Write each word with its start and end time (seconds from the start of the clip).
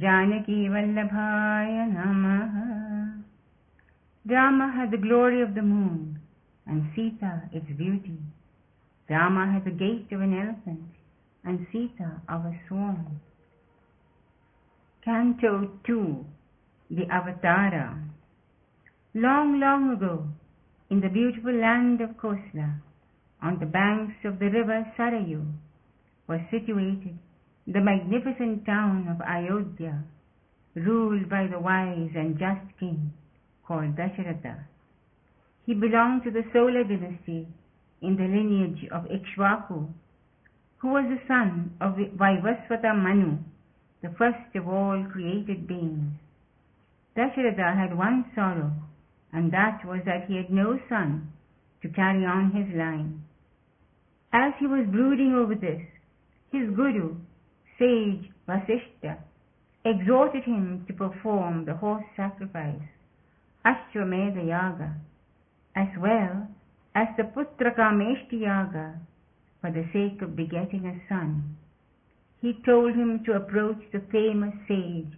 Janaki 0.00 0.66
Vallabhaya 0.68 1.84
Namaha. 1.92 3.22
Rama 4.24 4.72
had 4.74 4.90
the 4.90 4.96
glory 4.96 5.42
of 5.42 5.54
the 5.54 5.60
moon, 5.60 6.18
and 6.66 6.90
Sita 6.94 7.42
its 7.52 7.66
beauty. 7.76 8.16
Rama 9.10 9.52
had 9.52 9.66
the 9.66 9.76
gait 9.76 10.06
of 10.12 10.22
an 10.22 10.32
elephant, 10.32 10.88
and 11.44 11.66
Sita 11.70 12.22
of 12.30 12.46
a 12.46 12.58
swan. 12.66 13.20
Canto 15.04 15.70
2 15.84 16.24
The 16.92 17.04
Avatara 17.06 18.02
Long, 19.14 19.60
long 19.60 19.92
ago, 19.92 20.24
in 20.88 21.00
the 21.00 21.08
beautiful 21.08 21.52
land 21.52 22.00
of 22.00 22.10
Kosla, 22.16 22.80
on 23.42 23.58
the 23.58 23.66
banks 23.66 24.16
of 24.24 24.38
the 24.38 24.46
river 24.46 24.86
Sarayu, 24.96 25.44
was 26.26 26.40
situated 26.50 27.18
the 27.66 27.80
magnificent 27.80 28.64
town 28.64 29.08
of 29.08 29.20
Ayodhya, 29.20 30.02
ruled 30.74 31.28
by 31.28 31.46
the 31.46 31.58
wise 31.58 32.10
and 32.14 32.38
just 32.38 32.78
king 32.78 33.12
called 33.66 33.96
Dasharatha. 33.96 34.64
He 35.66 35.74
belonged 35.74 36.24
to 36.24 36.30
the 36.30 36.42
Solar 36.52 36.84
dynasty 36.84 37.46
in 38.02 38.16
the 38.16 38.24
lineage 38.24 38.88
of 38.90 39.04
Ikshvaku, 39.04 39.88
who 40.78 40.88
was 40.88 41.04
the 41.08 41.20
son 41.28 41.76
of 41.80 41.94
Vaivasvata 41.94 42.96
Manu, 42.96 43.38
the 44.02 44.14
first 44.16 44.56
of 44.56 44.66
all 44.66 45.04
created 45.12 45.68
beings. 45.68 46.12
Dasharatha 47.16 47.76
had 47.76 47.96
one 47.96 48.24
sorrow, 48.34 48.72
and 49.32 49.52
that 49.52 49.84
was 49.84 50.00
that 50.06 50.26
he 50.26 50.36
had 50.36 50.50
no 50.50 50.78
son 50.88 51.30
to 51.82 51.88
carry 51.88 52.24
on 52.24 52.52
his 52.52 52.74
line. 52.76 53.22
As 54.32 54.52
he 54.58 54.66
was 54.66 54.86
brooding 54.90 55.34
over 55.34 55.54
this, 55.54 55.82
his 56.50 56.70
guru, 56.74 57.16
sage 57.80 58.30
Vasishta, 58.46 59.16
exhorted 59.84 60.44
him 60.44 60.84
to 60.86 60.92
perform 60.92 61.64
the 61.64 61.74
horse 61.74 62.04
sacrifice, 62.14 62.88
Ashwamedha 63.64 64.46
Yaga, 64.46 64.94
as 65.74 65.88
well 65.98 66.46
as 66.94 67.08
the 67.16 67.22
Putrakameshti 67.22 68.42
Yaga 68.42 69.00
for 69.60 69.70
the 69.70 69.84
sake 69.92 70.20
of 70.20 70.36
begetting 70.36 70.84
a 70.84 71.00
son. 71.08 71.56
He 72.42 72.52
told 72.64 72.94
him 72.94 73.24
to 73.24 73.32
approach 73.32 73.80
the 73.92 74.02
famous 74.12 74.54
sage 74.68 75.12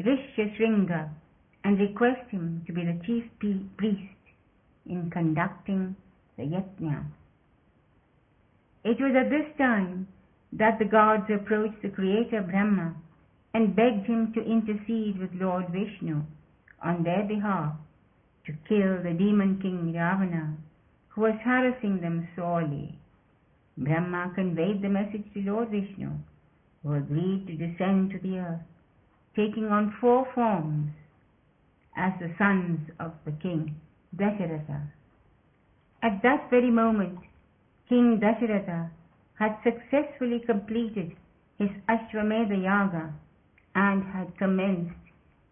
Rishyashringa 0.00 1.08
and 1.64 1.78
request 1.78 2.28
him 2.30 2.62
to 2.66 2.72
be 2.72 2.84
the 2.84 3.00
chief 3.06 3.24
priest 3.76 4.22
in 4.86 5.10
conducting 5.10 5.96
the 6.36 6.44
yajna. 6.44 7.04
It 8.84 9.00
was 9.00 9.14
at 9.14 9.30
this 9.30 9.56
time 9.58 10.08
that 10.52 10.78
the 10.78 10.84
gods 10.84 11.30
approached 11.34 11.80
the 11.82 11.88
creator 11.88 12.42
Brahma 12.42 12.94
and 13.54 13.76
begged 13.76 14.06
him 14.06 14.32
to 14.34 14.44
intercede 14.44 15.18
with 15.18 15.30
Lord 15.34 15.68
Vishnu 15.68 16.22
on 16.82 17.02
their 17.02 17.24
behalf 17.24 17.74
to 18.46 18.52
kill 18.68 19.02
the 19.02 19.16
demon 19.16 19.58
king 19.62 19.92
Ravana, 19.92 20.56
who 21.08 21.22
was 21.22 21.34
harassing 21.44 22.00
them 22.00 22.28
sorely. 22.36 22.98
Brahma 23.78 24.32
conveyed 24.34 24.82
the 24.82 24.88
message 24.88 25.24
to 25.34 25.40
Lord 25.40 25.70
Vishnu, 25.70 26.10
who 26.82 26.94
agreed 26.94 27.46
to 27.46 27.54
descend 27.54 28.10
to 28.10 28.18
the 28.18 28.38
earth, 28.38 28.60
taking 29.36 29.66
on 29.66 29.94
four 30.00 30.26
forms 30.34 30.90
as 31.96 32.12
the 32.20 32.34
sons 32.38 32.80
of 32.98 33.12
the 33.24 33.32
king 33.32 33.76
Dasharatha. 34.16 34.82
At 36.02 36.20
that 36.22 36.50
very 36.50 36.70
moment, 36.70 37.18
King 37.88 38.20
Dasharatha 38.20 38.90
had 39.42 39.58
successfully 39.64 40.38
completed 40.46 41.16
his 41.58 41.70
Ashwamedha 41.88 42.62
Yaga 42.62 43.12
and 43.74 44.04
had 44.04 44.38
commenced 44.38 44.94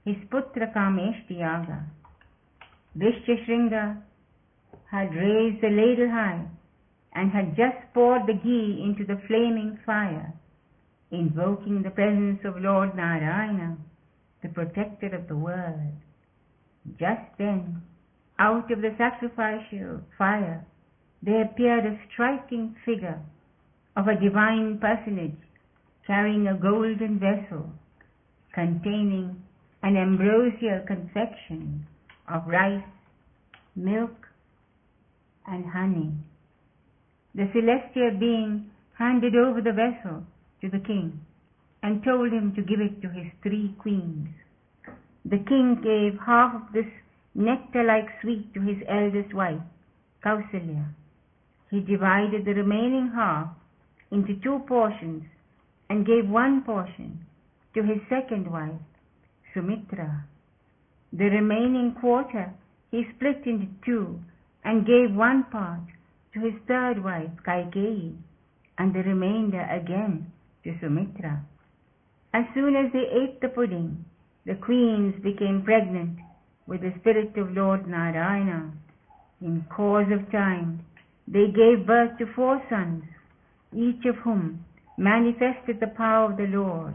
his 0.04 0.14
Putra 0.30 0.72
Kameshti 0.72 1.38
Yaga. 1.38 1.86
Rishyashringa 2.96 4.00
had 4.92 5.12
raised 5.12 5.60
the 5.60 5.70
ladle 5.70 6.08
high 6.08 6.44
and 7.14 7.32
had 7.32 7.56
just 7.56 7.80
poured 7.92 8.28
the 8.28 8.38
ghee 8.44 8.80
into 8.84 9.04
the 9.04 9.20
flaming 9.26 9.76
fire, 9.84 10.32
invoking 11.10 11.82
the 11.82 11.90
presence 11.90 12.40
of 12.44 12.62
Lord 12.62 12.94
Narayana, 12.94 13.76
the 14.42 14.50
protector 14.50 15.12
of 15.16 15.26
the 15.26 15.36
world. 15.36 15.96
Just 16.96 17.26
then, 17.38 17.82
out 18.38 18.70
of 18.70 18.82
the 18.82 18.94
sacrificial 18.96 20.00
fire, 20.16 20.64
there 21.24 21.42
appeared 21.42 21.86
a 21.86 21.98
striking 22.08 22.76
figure 22.84 23.20
of 23.96 24.06
a 24.06 24.20
divine 24.20 24.78
personage 24.78 25.36
carrying 26.06 26.46
a 26.46 26.54
golden 26.54 27.18
vessel 27.18 27.70
containing 28.54 29.42
an 29.82 29.96
ambrosial 29.96 30.80
confection 30.86 31.86
of 32.28 32.46
rice, 32.46 32.82
milk, 33.76 34.28
and 35.46 35.64
honey. 35.66 36.12
The 37.34 37.48
celestial 37.52 38.18
being 38.18 38.70
handed 38.98 39.34
over 39.36 39.60
the 39.60 39.72
vessel 39.72 40.24
to 40.60 40.68
the 40.68 40.84
king 40.84 41.20
and 41.82 42.04
told 42.04 42.32
him 42.32 42.52
to 42.54 42.62
give 42.62 42.80
it 42.80 43.00
to 43.02 43.08
his 43.08 43.32
three 43.42 43.74
queens. 43.78 44.28
The 45.24 45.38
king 45.38 45.80
gave 45.82 46.18
half 46.20 46.54
of 46.54 46.72
this 46.72 46.90
nectar-like 47.34 48.08
sweet 48.20 48.52
to 48.54 48.60
his 48.60 48.76
eldest 48.88 49.32
wife, 49.32 49.62
Kausalya. 50.24 50.86
He 51.70 51.80
divided 51.80 52.44
the 52.44 52.54
remaining 52.54 53.12
half 53.14 53.48
into 54.10 54.34
two 54.42 54.60
portions 54.66 55.24
and 55.88 56.06
gave 56.06 56.28
one 56.28 56.62
portion 56.62 57.24
to 57.74 57.82
his 57.82 57.98
second 58.08 58.50
wife, 58.50 58.80
Sumitra. 59.54 60.24
The 61.12 61.24
remaining 61.24 61.96
quarter 62.00 62.52
he 62.90 63.04
split 63.14 63.42
into 63.46 63.66
two 63.84 64.18
and 64.64 64.86
gave 64.86 65.14
one 65.14 65.44
part 65.50 65.80
to 66.34 66.40
his 66.40 66.54
third 66.66 67.02
wife, 67.02 67.30
Kaikeyi, 67.46 68.16
and 68.78 68.94
the 68.94 69.00
remainder 69.00 69.62
again 69.62 70.30
to 70.64 70.74
Sumitra. 70.80 71.44
As 72.32 72.44
soon 72.54 72.76
as 72.76 72.92
they 72.92 73.06
ate 73.10 73.40
the 73.40 73.48
pudding, 73.48 74.04
the 74.46 74.54
queens 74.54 75.14
became 75.22 75.62
pregnant 75.64 76.18
with 76.66 76.80
the 76.82 76.92
spirit 77.00 77.36
of 77.36 77.52
Lord 77.52 77.88
Narayana. 77.88 78.72
In 79.40 79.64
course 79.74 80.08
of 80.12 80.30
time, 80.30 80.84
they 81.26 81.46
gave 81.48 81.86
birth 81.86 82.16
to 82.18 82.26
four 82.34 82.62
sons, 82.70 83.04
each 83.72 84.04
of 84.04 84.16
whom 84.16 84.64
manifested 84.96 85.78
the 85.80 85.94
power 85.96 86.30
of 86.30 86.36
the 86.36 86.46
Lord 86.46 86.94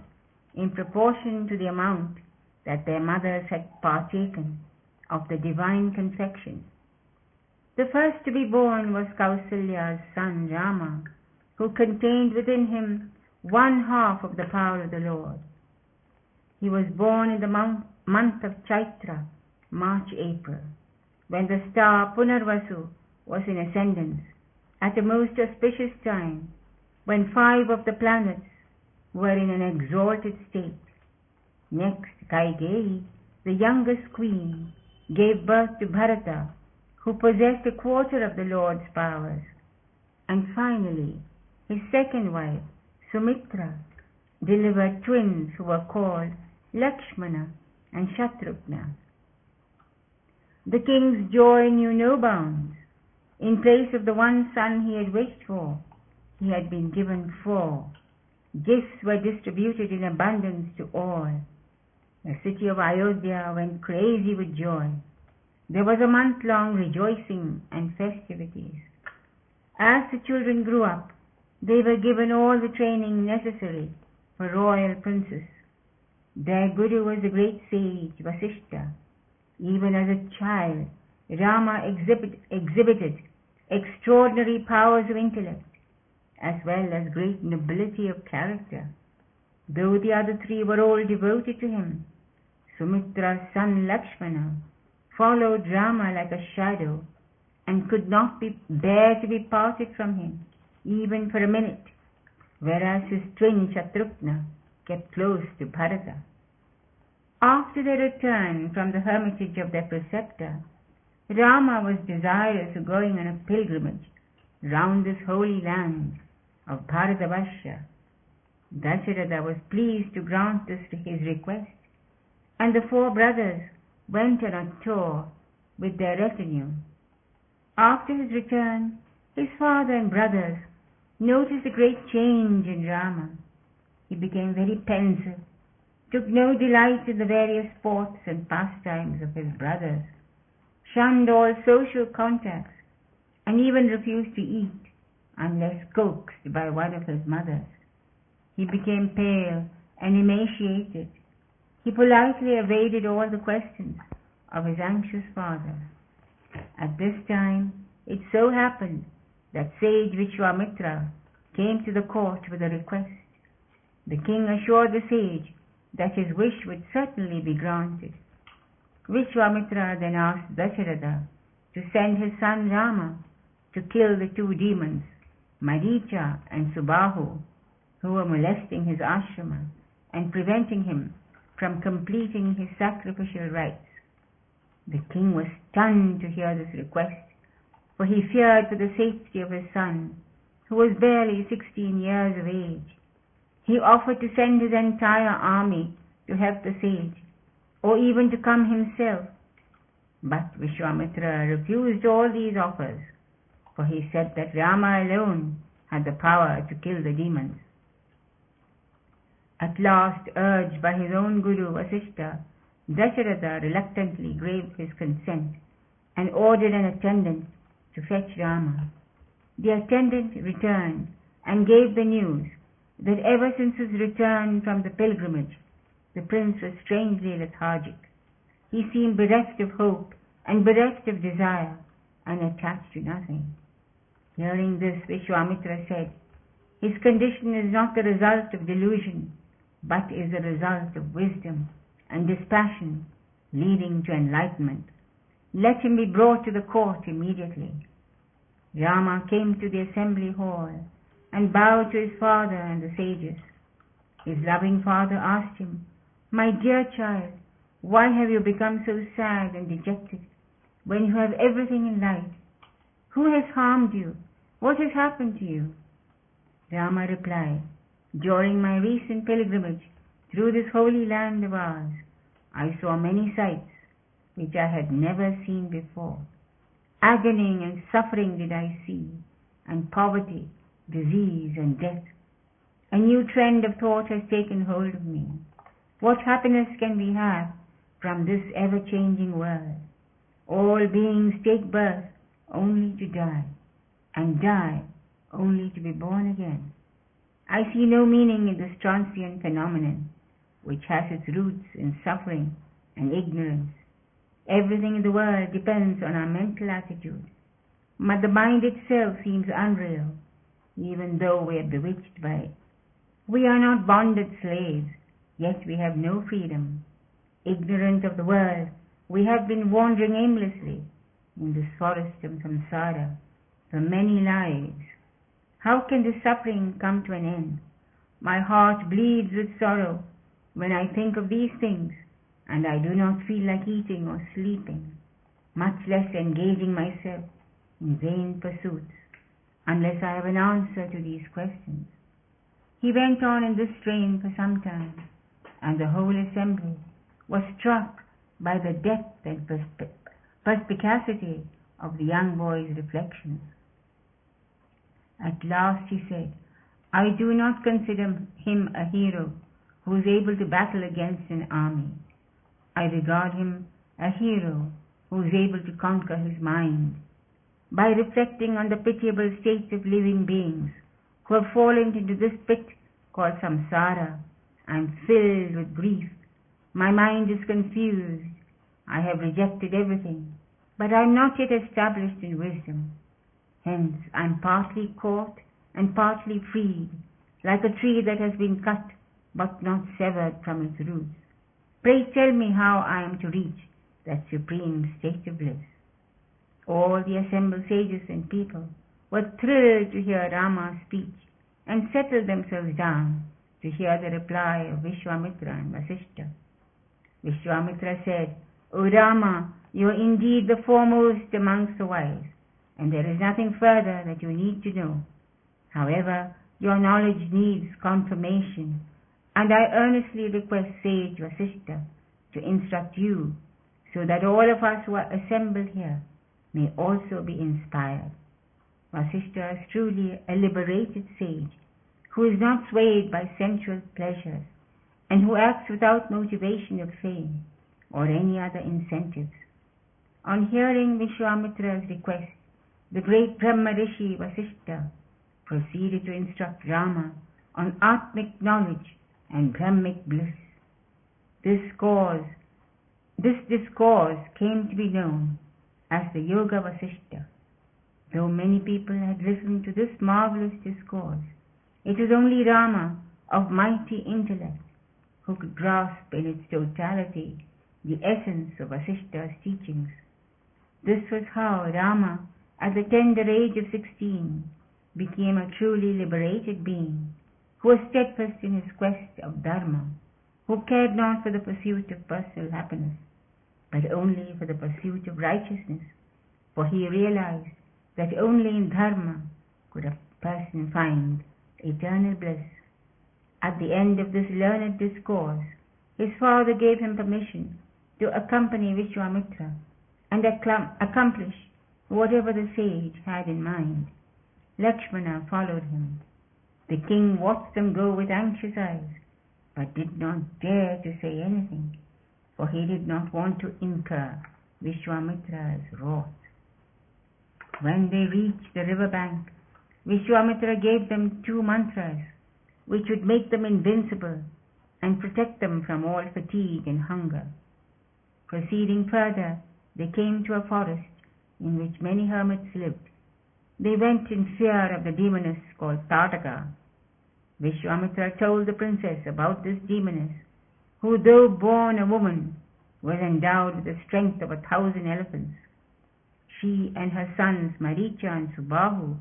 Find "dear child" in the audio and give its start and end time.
256.52-257.32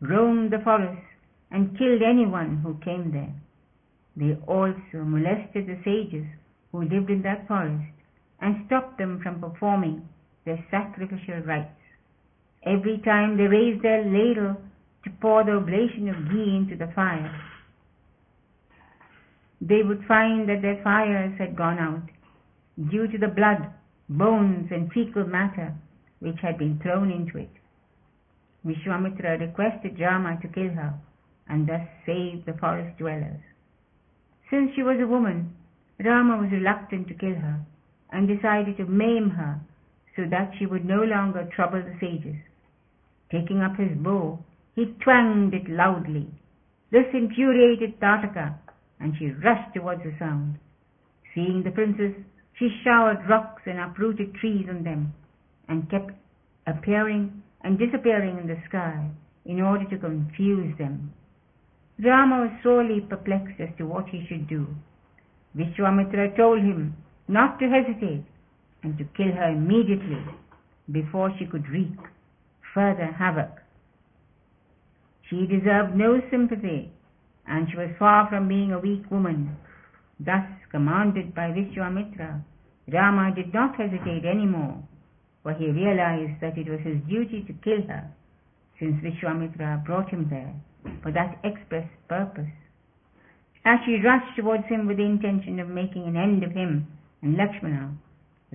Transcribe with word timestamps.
roamed 0.00 0.50
the 0.50 0.58
forest 0.58 1.02
and 1.50 1.76
killed 1.78 2.02
anyone 2.02 2.58
who 2.58 2.74
came 2.84 3.12
there. 3.12 3.34
They 4.16 4.34
also 4.46 5.04
molested 5.04 5.66
the 5.66 5.78
sages 5.84 6.26
who 6.72 6.82
lived 6.82 7.10
in 7.10 7.22
that 7.22 7.46
forest 7.46 7.92
and 8.40 8.66
stopped 8.66 8.98
them 8.98 9.20
from 9.22 9.40
performing 9.40 10.08
their 10.50 10.64
sacrificial 10.70 11.40
rites. 11.46 11.70
Every 12.64 12.98
time 13.04 13.36
they 13.36 13.44
raised 13.44 13.82
their 13.82 14.04
ladle 14.04 14.56
to 15.04 15.10
pour 15.20 15.44
the 15.44 15.52
oblation 15.52 16.08
of 16.08 16.28
ghee 16.30 16.56
into 16.56 16.76
the 16.76 16.92
fire, 16.92 17.32
they 19.60 19.82
would 19.82 20.04
find 20.08 20.48
that 20.48 20.62
their 20.62 20.82
fires 20.82 21.38
had 21.38 21.56
gone 21.56 21.78
out 21.78 22.90
due 22.90 23.06
to 23.06 23.18
the 23.18 23.28
blood, 23.28 23.70
bones, 24.08 24.68
and 24.72 24.90
fecal 24.92 25.24
matter 25.24 25.74
which 26.18 26.36
had 26.42 26.58
been 26.58 26.78
thrown 26.82 27.10
into 27.10 27.38
it. 27.38 27.50
Vishwamitra 28.66 29.38
requested 29.40 29.98
Rama 30.00 30.38
to 30.42 30.48
kill 30.48 30.70
her 30.70 30.94
and 31.48 31.66
thus 31.68 31.86
save 32.04 32.44
the 32.44 32.58
forest 32.60 32.98
dwellers. 32.98 33.40
Since 34.50 34.72
she 34.74 34.82
was 34.82 34.98
a 35.00 35.06
woman, 35.06 35.54
Rama 36.04 36.38
was 36.38 36.50
reluctant 36.50 37.08
to 37.08 37.14
kill 37.14 37.34
her 37.34 37.60
and 38.12 38.28
decided 38.28 38.76
to 38.78 38.86
maim 38.86 39.30
her 39.30 39.60
so 40.16 40.24
that 40.30 40.52
she 40.58 40.66
would 40.66 40.84
no 40.84 41.02
longer 41.02 41.48
trouble 41.54 41.82
the 41.82 41.96
sages. 42.00 42.36
Taking 43.30 43.60
up 43.60 43.76
his 43.76 43.96
bow, 43.96 44.38
he 44.74 44.86
twanged 45.02 45.54
it 45.54 45.68
loudly. 45.68 46.28
This 46.90 47.06
infuriated 47.12 48.00
Tataka, 48.00 48.58
and 48.98 49.14
she 49.16 49.30
rushed 49.30 49.74
towards 49.74 50.02
the 50.02 50.12
sound. 50.18 50.58
Seeing 51.34 51.62
the 51.62 51.70
princess, 51.70 52.12
she 52.58 52.68
showered 52.82 53.28
rocks 53.28 53.62
and 53.66 53.78
uprooted 53.78 54.34
trees 54.34 54.66
on 54.68 54.82
them, 54.82 55.14
and 55.68 55.88
kept 55.88 56.12
appearing 56.66 57.42
and 57.62 57.78
disappearing 57.78 58.38
in 58.38 58.46
the 58.46 58.58
sky 58.68 59.08
in 59.44 59.60
order 59.60 59.84
to 59.88 59.98
confuse 59.98 60.76
them. 60.76 61.12
Rama 62.02 62.42
was 62.42 62.62
sorely 62.62 63.00
perplexed 63.00 63.60
as 63.60 63.68
to 63.78 63.86
what 63.86 64.08
he 64.08 64.26
should 64.26 64.48
do. 64.48 64.66
Vishwamitra 65.56 66.36
told 66.36 66.60
him 66.60 66.96
not 67.28 67.58
to 67.58 67.68
hesitate 67.68 68.24
and 68.82 68.96
to 68.98 69.04
kill 69.16 69.32
her 69.32 69.50
immediately 69.50 70.22
before 70.90 71.32
she 71.38 71.46
could 71.46 71.68
wreak 71.68 71.98
further 72.74 73.06
havoc. 73.06 73.60
She 75.28 75.46
deserved 75.46 75.94
no 75.94 76.20
sympathy 76.30 76.92
and 77.46 77.68
she 77.70 77.76
was 77.76 77.90
far 77.98 78.28
from 78.28 78.48
being 78.48 78.72
a 78.72 78.78
weak 78.78 79.10
woman. 79.10 79.56
Thus 80.18 80.44
commanded 80.70 81.34
by 81.34 81.50
Vishwamitra, 81.50 82.42
Rama 82.92 83.34
did 83.34 83.52
not 83.54 83.76
hesitate 83.76 84.24
any 84.24 84.46
more, 84.46 84.82
for 85.42 85.54
he 85.54 85.70
realized 85.70 86.40
that 86.40 86.58
it 86.58 86.68
was 86.68 86.80
his 86.80 87.00
duty 87.08 87.42
to 87.46 87.52
kill 87.64 87.82
her, 87.88 88.10
since 88.78 89.02
Vishwamitra 89.02 89.84
brought 89.84 90.10
him 90.10 90.28
there 90.28 90.54
for 91.02 91.12
that 91.12 91.38
express 91.44 91.88
purpose. 92.08 92.50
As 93.64 93.78
she 93.84 94.00
rushed 94.04 94.36
towards 94.36 94.66
him 94.66 94.86
with 94.86 94.96
the 94.96 95.04
intention 95.04 95.60
of 95.60 95.68
making 95.68 96.04
an 96.04 96.16
end 96.16 96.42
of 96.42 96.52
him 96.52 96.86
and 97.22 97.36
Lakshmana, 97.36 97.94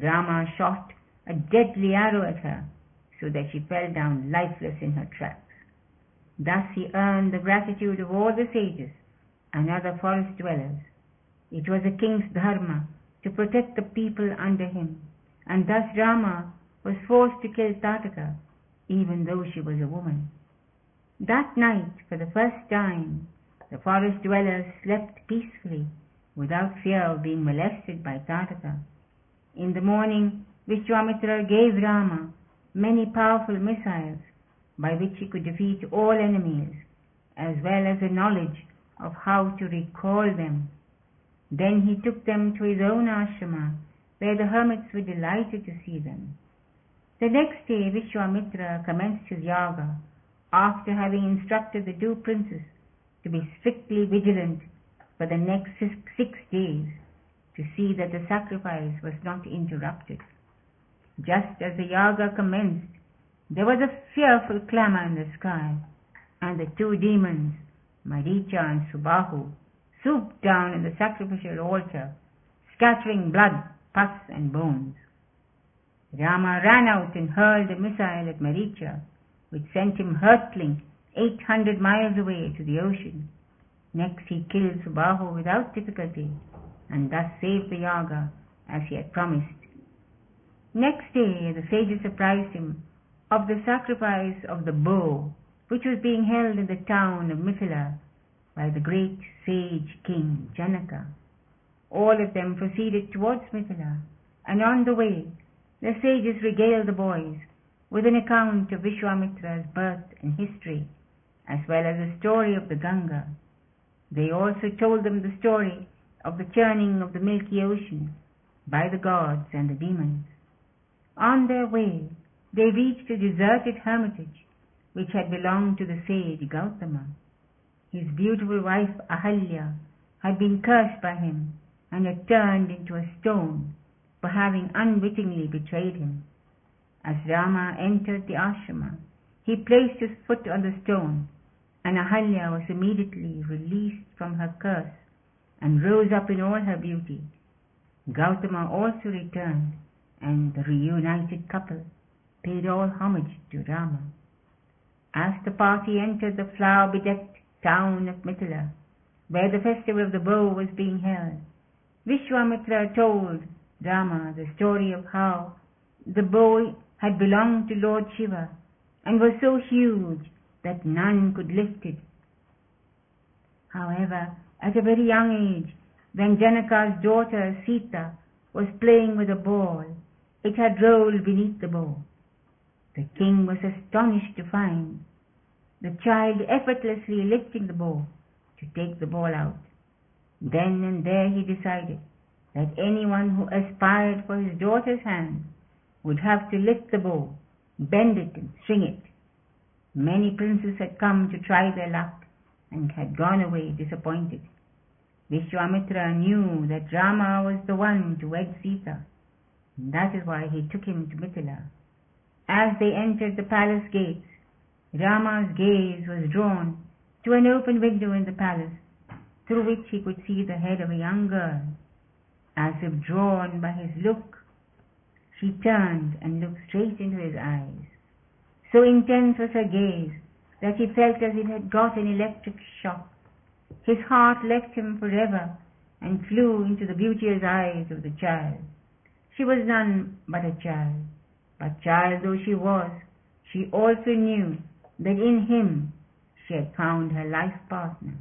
Rama 0.02 0.46
shot 0.58 0.94
a 1.28 1.34
deadly 1.34 1.96
arrow 1.96 2.24
at 2.24 2.38
her 2.40 2.64
so 3.20 3.30
that 3.30 3.50
she 3.52 3.60
fell 3.60 3.92
down 3.94 4.30
lifeless 4.32 4.76
in 4.82 4.92
her 4.94 5.06
tracks. 5.18 5.54
Thus 6.38 6.66
he 6.76 6.92
earned 6.94 7.34
the 7.34 7.40
gratitude 7.40 8.00
of 8.00 8.12
all 8.12 8.36
the 8.36 8.48
sages 8.52 8.92
and 9.54 9.70
other 9.70 9.98
forest 10.02 10.38
dwellers. 10.38 10.80
It 11.52 11.70
was 11.70 11.82
a 11.86 11.98
king's 11.98 12.32
dharma 12.34 12.88
to 13.24 13.30
protect 13.30 13.76
the 13.76 13.82
people 13.82 14.36
under 14.38 14.68
him, 14.68 15.02
and 15.48 15.66
thus 15.66 15.86
Rama 15.98 16.54
was 16.84 16.96
forced 17.08 17.42
to 17.42 17.48
kill 17.48 17.74
Tataka, 17.76 18.36
even 18.90 19.24
though 19.24 19.46
she 19.54 19.62
was 19.62 19.82
a 19.82 19.88
woman. 19.88 20.30
That 21.20 21.56
night, 21.56 21.92
for 22.10 22.18
the 22.18 22.30
first 22.32 22.70
time, 22.70 23.28
the 23.72 23.78
forest 23.78 24.22
dwellers 24.22 24.66
slept 24.84 25.26
peacefully 25.28 25.88
without 26.36 26.78
fear 26.84 27.02
of 27.02 27.24
being 27.24 27.44
molested 27.44 28.04
by 28.04 28.20
Tataka. 28.28 28.80
In 29.58 29.72
the 29.72 29.80
morning, 29.80 30.46
Vishwamitra 30.68 31.48
gave 31.48 31.82
Rama 31.82 32.30
many 32.74 33.06
powerful 33.06 33.56
missiles 33.56 34.20
by 34.78 34.96
which 34.96 35.18
he 35.18 35.28
could 35.28 35.46
defeat 35.46 35.80
all 35.94 36.12
enemies, 36.12 36.76
as 37.38 37.56
well 37.64 37.88
as 37.88 38.02
the 38.02 38.10
knowledge 38.10 38.66
of 39.02 39.14
how 39.14 39.52
to 39.52 39.66
recall 39.70 40.24
them. 40.36 40.70
Then 41.50 41.84
he 41.84 41.96
took 42.04 42.26
them 42.26 42.58
to 42.58 42.66
his 42.66 42.82
own 42.82 43.08
ashrama, 43.08 43.76
where 44.18 44.36
the 44.36 44.46
hermits 44.46 44.92
were 44.94 45.00
delighted 45.00 45.66
to 45.66 45.80
see 45.86 46.00
them. 46.00 46.38
The 47.22 47.30
next 47.30 47.66
day 47.66 47.90
Vishwamitra 47.90 48.84
commenced 48.84 49.30
his 49.30 49.42
yaga, 49.42 49.96
after 50.52 50.94
having 50.94 51.24
instructed 51.24 51.86
the 51.86 51.94
two 51.94 52.16
princes 52.16 52.62
to 53.24 53.30
be 53.30 53.50
strictly 53.62 54.04
vigilant 54.06 54.60
for 55.18 55.28
the 55.28 55.38
next 55.38 55.72
six 56.18 56.38
days 56.52 56.88
to 57.56 57.64
see 57.76 57.94
that 57.98 58.12
the 58.12 58.26
sacrifice 58.28 58.94
was 59.04 59.14
not 59.24 59.46
interrupted. 59.48 60.20
Just 61.20 61.62
as 61.62 61.78
the 61.78 61.88
yaga 61.92 62.36
commenced, 62.36 62.88
there 63.50 63.66
was 63.66 63.80
a 63.80 63.94
fearful 64.14 64.60
clamor 64.70 65.06
in 65.06 65.16
the 65.16 65.28
sky, 65.40 65.76
and 66.42 66.60
the 66.60 66.68
two 66.78 66.98
demons, 66.98 67.54
Maricha 68.06 68.60
and 68.60 68.82
Subahu, 68.92 69.52
swooped 70.04 70.42
down 70.44 70.74
in 70.74 70.84
the 70.84 70.94
sacrificial 70.98 71.60
altar, 71.60 72.14
scattering 72.76 73.32
blood, 73.32 73.64
pus, 73.94 74.12
and 74.30 74.52
bones. 74.52 74.96
Rama 76.18 76.62
ran 76.64 76.88
out 76.88 77.16
and 77.16 77.30
hurled 77.30 77.72
a 77.72 77.80
missile 77.80 78.30
at 78.30 78.40
Maricha, 78.40 79.02
which 79.50 79.64
sent 79.74 79.98
him 79.98 80.16
hurtling 80.16 80.82
800 81.16 81.80
miles 81.80 82.18
away 82.18 82.54
to 82.58 82.64
the 82.64 82.80
ocean. 82.80 83.30
Next 83.94 84.28
he 84.28 84.46
killed 84.52 84.84
Subahu 84.84 85.34
without 85.34 85.74
difficulty, 85.74 86.30
and 86.90 87.12
thus 87.12 87.32
saved 87.42 87.70
the 87.70 87.78
yaga 87.78 88.32
as 88.70 88.82
he 88.90 88.96
had 88.96 89.12
promised. 89.12 89.54
Next 90.74 91.14
day 91.14 91.54
the 91.54 91.64
sages 91.72 92.06
apprised 92.06 92.54
him 92.54 92.84
of 93.32 93.48
the 93.48 93.62
sacrifice 93.66 94.44
of 94.48 94.66
the 94.66 94.74
bow 94.74 95.34
which 95.68 95.84
was 95.86 96.00
being 96.02 96.26
held 96.26 96.60
in 96.60 96.68
the 96.68 96.84
town 96.88 97.32
of 97.32 97.40
Mithila 97.40 97.98
by 98.56 98.70
the 98.70 98.80
great 98.80 99.20
sage 99.46 99.98
king 100.06 100.52
Janaka. 100.56 101.08
All 101.90 102.22
of 102.22 102.34
them 102.34 102.56
proceeded 102.56 103.12
towards 103.12 103.42
Mithila, 103.52 104.02
and 104.48 104.62
on 104.62 104.86
the 104.86 104.94
way 104.94 105.26
the 105.82 105.94
sages 106.02 106.42
regaled 106.44 106.88
the 106.88 106.92
boys 106.92 107.38
with 107.90 108.06
an 108.06 108.16
account 108.16 108.72
of 108.72 108.82
Vishwamitra's 108.82 109.66
birth 109.74 110.06
and 110.22 110.38
history, 110.38 110.88
as 111.48 111.60
well 111.68 111.86
as 111.86 111.98
the 111.98 112.16
story 112.20 112.56
of 112.56 112.70
the 112.70 112.76
Ganga. 112.76 113.28
They 114.12 114.32
also 114.32 114.70
told 114.80 115.04
them 115.04 115.22
the 115.22 115.36
story 115.40 115.88
of 116.26 116.40
the 116.40 116.52
churning 116.56 117.04
of 117.04 117.14
the 117.14 117.20
milky 117.20 117.62
ocean 117.62 118.14
by 118.68 118.90
the 118.92 118.98
gods 118.98 119.48
and 119.54 119.70
the 119.70 119.76
demons. 119.76 120.26
On 121.16 121.48
their 121.48 121.68
way, 121.68 122.10
they 122.52 122.74
reached 122.74 123.10
a 123.12 123.18
deserted 123.18 123.78
hermitage 123.86 124.44
which 124.94 125.12
had 125.14 125.30
belonged 125.30 125.78
to 125.78 125.86
the 125.86 126.02
sage 126.08 126.50
Gautama. 126.50 127.06
His 127.92 128.08
beautiful 128.16 128.64
wife 128.64 128.90
Ahalya 129.10 129.76
had 130.24 130.40
been 130.40 130.64
cursed 130.64 131.00
by 131.02 131.16
him 131.16 131.54
and 131.92 132.08
had 132.08 132.28
turned 132.28 132.72
into 132.72 132.96
a 132.96 133.10
stone 133.22 133.76
for 134.20 134.30
having 134.30 134.72
unwittingly 134.74 135.48
betrayed 135.48 135.96
him. 135.96 136.24
As 137.04 137.18
Rama 137.30 137.78
entered 137.80 138.28
the 138.28 138.34
ashrama, 138.34 138.98
he 139.44 139.56
placed 139.56 140.00
his 140.00 140.18
foot 140.26 140.48
on 140.50 140.64
the 140.64 140.74
stone, 140.84 141.28
and 141.84 141.98
Ahalya 141.98 142.52
was 142.52 142.68
immediately 142.68 143.44
released 143.48 144.08
from 144.18 144.34
her 144.34 144.56
curse 144.60 144.92
and 145.62 145.84
rose 145.84 146.12
up 146.16 146.30
in 146.30 146.42
all 146.42 146.60
her 146.60 146.78
beauty. 146.78 147.22
Gautama 148.12 148.70
also 148.72 149.10
returned, 149.10 149.74
and 150.22 150.54
the 150.54 150.64
reunited 150.64 151.50
couple 151.50 151.86
paid 152.44 152.68
all 152.68 152.90
homage 153.00 153.32
to 153.52 153.64
Rama. 153.68 154.00
As 155.14 155.34
the 155.44 155.52
party 155.52 156.00
entered 156.00 156.38
the 156.38 156.52
flower-bedecked 156.58 157.38
town 157.64 158.08
of 158.08 158.18
Mithila, 158.24 158.70
where 159.30 159.50
the 159.50 159.60
festival 159.60 160.06
of 160.06 160.12
the 160.12 160.20
bow 160.20 160.54
was 160.54 160.68
being 160.76 161.00
held, 161.00 161.42
Vishwamitra 162.06 162.96
told 162.96 163.42
Rama 163.84 164.34
the 164.36 164.46
story 164.56 164.92
of 164.92 165.06
how 165.12 165.54
the 166.06 166.22
bow 166.22 166.76
had 166.98 167.18
belonged 167.18 167.70
to 167.70 167.76
Lord 167.76 168.06
Shiva 168.18 168.50
and 169.06 169.20
was 169.20 169.34
so 169.42 169.60
huge 169.70 170.30
that 170.64 170.86
none 170.86 171.34
could 171.34 171.52
lift 171.52 171.86
it. 171.86 171.98
However, 173.70 174.36
at 174.62 174.78
a 174.78 174.82
very 174.82 175.08
young 175.08 175.32
age, 175.32 175.76
when 176.14 176.38
Janaka's 176.38 177.02
daughter 177.04 177.56
Sita 177.66 178.12
was 178.54 178.68
playing 178.80 179.18
with 179.18 179.30
a 179.30 179.36
ball, 179.36 179.86
it 180.44 180.56
had 180.56 180.82
rolled 180.82 181.26
beneath 181.26 181.60
the 181.60 181.68
bow. 181.68 181.98
The 182.96 183.06
king 183.18 183.46
was 183.46 183.58
astonished 183.58 184.38
to 184.38 184.50
find 184.50 185.04
the 185.82 185.98
child 186.04 186.42
effortlessly 186.48 187.24
lifting 187.24 187.68
the 187.68 187.74
bow 187.74 188.06
to 188.60 188.66
take 188.68 189.00
the 189.00 189.08
ball 189.08 189.34
out. 189.34 189.58
Then 190.42 190.84
and 190.84 191.04
there 191.04 191.30
he 191.30 191.42
decided 191.42 192.00
that 192.54 192.74
anyone 192.78 193.32
who 193.36 193.48
aspired 193.48 194.24
for 194.26 194.38
his 194.38 194.58
daughter's 194.60 195.02
hand 195.04 195.44
would 196.04 196.20
have 196.20 196.50
to 196.52 196.58
lift 196.58 196.92
the 196.92 196.98
bow, 196.98 197.36
bend 197.78 198.18
it 198.18 198.32
and 198.36 198.50
string 198.64 198.84
it. 198.84 199.00
Many 199.94 200.32
princes 200.32 200.78
had 200.80 201.00
come 201.00 201.30
to 201.32 201.40
try 201.40 201.76
their 201.76 201.90
luck 201.90 202.25
and 202.72 202.92
had 202.92 203.18
gone 203.18 203.42
away 203.42 203.72
disappointed. 203.72 204.42
Vishwamitra 205.32 206.16
knew 206.18 206.68
that 206.68 206.92
Rama 206.94 207.44
was 207.44 207.60
the 207.66 207.76
one 207.76 208.18
to 208.20 208.28
wed 208.28 208.56
Sita. 208.62 209.04
And 209.78 209.94
that 209.94 210.16
is 210.16 210.26
why 210.26 210.48
he 210.48 210.68
took 210.72 210.86
him 210.86 211.10
to 211.10 211.16
Mithila. 211.18 211.64
As 212.48 212.76
they 212.80 212.94
entered 212.94 213.36
the 213.36 213.44
palace 213.44 213.86
gates, 213.92 214.28
Rama's 214.94 215.56
gaze 215.58 216.08
was 216.08 216.30
drawn 216.32 216.78
to 217.24 217.34
an 217.34 217.48
open 217.48 217.82
window 217.82 218.14
in 218.14 218.26
the 218.26 218.32
palace, 218.32 218.72
through 219.48 219.66
which 219.66 219.90
he 219.90 220.02
could 220.02 220.22
see 220.28 220.44
the 220.44 220.58
head 220.58 220.80
of 220.80 220.92
a 220.92 220.96
young 220.96 221.28
girl. 221.28 221.62
As 222.56 222.74
if 222.82 223.02
drawn 223.02 223.60
by 223.60 223.72
his 223.72 223.92
look, 224.04 224.38
she 225.40 225.52
turned 225.64 226.18
and 226.22 226.40
looked 226.40 226.60
straight 226.68 227.00
into 227.00 227.18
his 227.18 227.36
eyes. 227.36 227.86
So 228.72 228.84
intense 228.84 229.38
was 229.40 229.50
her 229.52 229.66
gaze 229.66 230.14
that 230.62 230.76
he 230.78 230.88
felt 230.88 231.18
as 231.18 231.36
if 231.36 231.46
he 231.46 231.52
had 231.52 231.70
got 231.70 231.98
an 231.98 232.08
electric 232.08 232.56
shock. 232.82 233.12
His 233.84 233.98
heart 234.08 234.46
left 234.46 234.74
him 234.74 234.98
forever 235.00 235.58
and 236.02 236.26
flew 236.28 236.64
into 236.64 236.86
the 236.86 236.94
beauteous 236.94 237.44
eyes 237.44 237.86
of 237.92 238.04
the 238.04 238.14
child. 238.20 238.58
She 239.38 239.44
was 239.44 239.66
none 239.66 240.18
but 240.28 240.46
a 240.46 240.56
child. 240.64 240.96
But 241.60 241.82
child 241.82 242.22
though 242.24 242.38
she 242.46 242.56
was, 242.56 242.92
she 243.52 243.70
also 243.72 244.12
knew 244.12 244.58
that 245.00 245.12
in 245.12 245.46
him 245.48 245.94
she 246.48 246.54
had 246.56 246.74
found 246.76 247.12
her 247.12 247.26
life 247.26 247.60
partner. 247.70 248.14